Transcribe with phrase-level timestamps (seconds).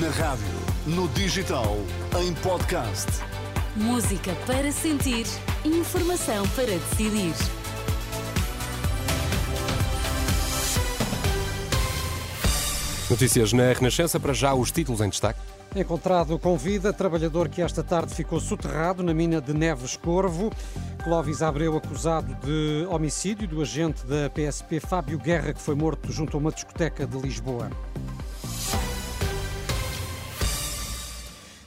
[0.00, 0.46] Na rádio,
[0.86, 1.76] no digital,
[2.18, 3.08] em podcast.
[3.76, 5.26] Música para sentir,
[5.66, 7.34] informação para decidir.
[13.10, 15.40] Notícias na Renascença, para já os títulos em destaque.
[15.76, 20.50] Encontrado com vida, trabalhador que esta tarde ficou soterrado na mina de Neves Corvo.
[21.04, 26.38] Clóvis Abreu acusado de homicídio do agente da PSP Fábio Guerra, que foi morto junto
[26.38, 27.68] a uma discoteca de Lisboa.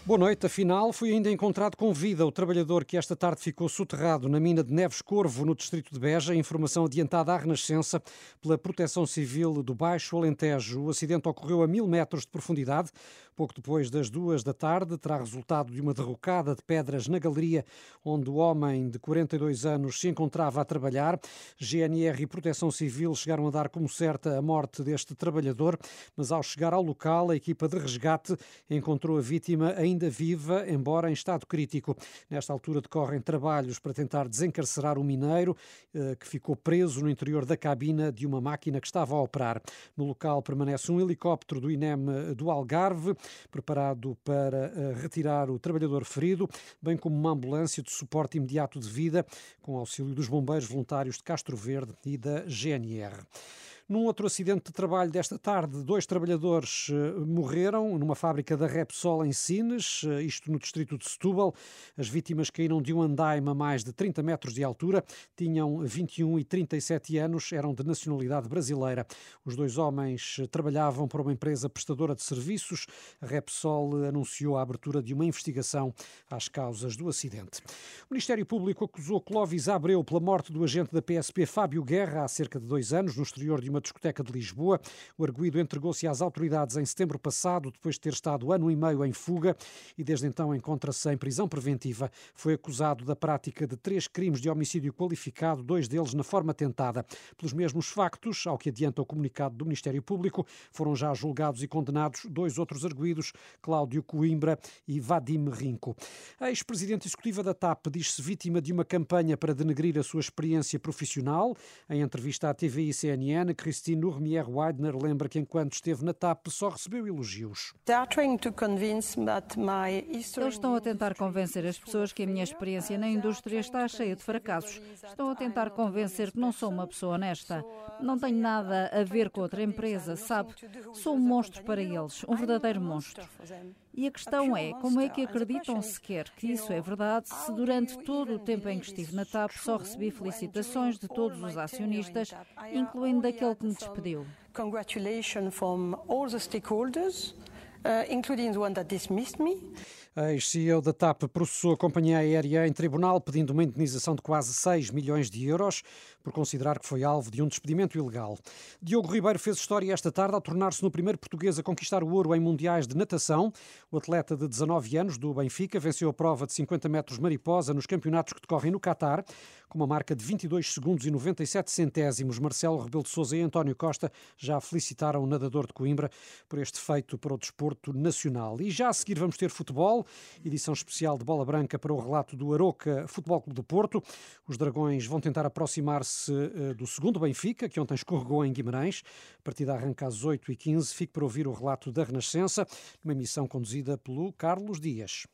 [0.05, 0.45] Boa noite.
[0.45, 4.63] Afinal, foi ainda encontrado com vida o trabalhador que esta tarde ficou soterrado na mina
[4.63, 6.35] de Neves Corvo, no distrito de Beja.
[6.35, 7.99] Informação adiantada à Renascença
[8.39, 10.83] pela Proteção Civil do Baixo Alentejo.
[10.83, 12.91] O acidente ocorreu a mil metros de profundidade,
[13.35, 14.97] pouco depois das duas da tarde.
[14.97, 17.65] Terá resultado de uma derrocada de pedras na galeria
[18.03, 21.19] onde o homem de 42 anos se encontrava a trabalhar.
[21.59, 25.77] GNR e Proteção Civil chegaram a dar como certa a morte deste trabalhador,
[26.15, 28.37] mas ao chegar ao local, a equipa de resgate
[28.69, 31.95] encontrou a vítima ainda viva, embora em estado crítico.
[32.29, 35.57] Nesta altura decorrem trabalhos para tentar desencarcerar o mineiro
[35.93, 39.61] eh, que ficou preso no interior da cabina de uma máquina que estava a operar.
[39.97, 43.15] No local permanece um helicóptero do INEM do Algarve,
[43.49, 46.49] preparado para eh, retirar o trabalhador ferido,
[46.81, 49.25] bem como uma ambulância de suporte imediato de vida,
[49.61, 53.25] com auxílio dos bombeiros voluntários de Castro Verde e da GNR.
[53.87, 59.23] Num outro acidente de trabalho desta tarde, dois trabalhadores eh, morreram numa fábrica da Repsol
[59.23, 61.53] em Sines, eh, isto no distrito de Setúbal.
[61.95, 65.05] As vítimas caíram de um andaime a mais de 30 metros de altura,
[65.37, 69.05] tinham 21 e 37 anos, eram de nacionalidade brasileira.
[69.45, 72.87] Os dois homens eh, trabalhavam para uma empresa prestadora de serviços.
[73.21, 75.93] A Repsol anunciou a abertura de uma investigação
[76.27, 77.61] às causas do acidente.
[78.09, 82.27] O Ministério Público acusou Clóvis Abreu pela morte do agente da PSP Fábio Guerra há
[82.27, 84.79] cerca de dois anos, no exterior de uma uma discoteca de Lisboa.
[85.17, 89.03] O arguído entregou-se às autoridades em setembro passado, depois de ter estado ano e meio
[89.03, 89.55] em fuga
[89.97, 92.09] e desde então encontra-se em prisão preventiva.
[92.33, 97.05] Foi acusado da prática de três crimes de homicídio qualificado, dois deles na forma tentada.
[97.37, 101.67] Pelos mesmos factos, ao que adianta o comunicado do Ministério Público, foram já julgados e
[101.67, 104.57] condenados dois outros arguídos, Cláudio Coimbra
[104.87, 105.95] e Vadim Rinco.
[106.39, 110.79] A ex-presidente executiva da TAP diz-se vítima de uma campanha para denegrir a sua experiência
[110.79, 111.55] profissional.
[111.89, 116.49] Em entrevista à TV e CNN, Christine Urmier Weidner lembra que enquanto esteve na TAP
[116.49, 117.73] só recebeu elogios.
[120.07, 124.15] Eles estão a tentar convencer as pessoas que a minha experiência na indústria está cheia
[124.15, 124.79] de fracassos.
[125.03, 127.65] Estão a tentar convencer que não sou uma pessoa honesta.
[127.99, 130.53] Não tenho nada a ver com outra empresa, sabe?
[130.93, 133.27] Sou um monstro para eles, um verdadeiro monstro.
[133.97, 137.97] E a questão é, como é que acreditam sequer que isso é verdade se durante
[137.99, 142.33] todo o tempo em que estive na TAP só recebi felicitações de todos os acionistas,
[142.73, 144.25] incluindo daquele despediu?
[144.53, 147.33] Congratulations from all the stakeholders,
[147.83, 149.57] uh, including the one that dismissed me.
[150.17, 154.91] Ex-CEO da TAP processou a companhia aérea em tribunal pedindo uma indenização de quase 6
[154.91, 155.83] milhões de euros
[156.23, 158.37] por considerar que foi alvo de um despedimento ilegal.
[158.81, 162.33] Diogo Ribeiro fez história esta tarde ao tornar-se no primeiro português a conquistar o ouro
[162.33, 163.51] em mundiais de natação.
[163.91, 167.85] O atleta de 19 anos do Benfica venceu a prova de 50 metros mariposa nos
[167.85, 169.21] campeonatos que decorrem no Catar,
[169.67, 172.39] com uma marca de 22 segundos e 97 centésimos.
[172.39, 176.09] Marcelo Rebelo de Sousa e António Costa já felicitaram o nadador de Coimbra
[176.47, 178.61] por este feito para o desporto nacional.
[178.61, 180.04] E já a seguir vamos ter futebol
[180.43, 184.03] edição especial de Bola Branca para o relato do Aroca Futebol Clube do Porto.
[184.47, 189.03] Os Dragões vão tentar aproximar-se eh, do segundo Benfica, que ontem escorregou em Guimarães.
[189.39, 190.93] A partida arranca às 8h15.
[190.93, 192.67] Fique para ouvir o relato da Renascença,
[193.03, 195.25] numa emissão conduzida pelo Carlos Dias.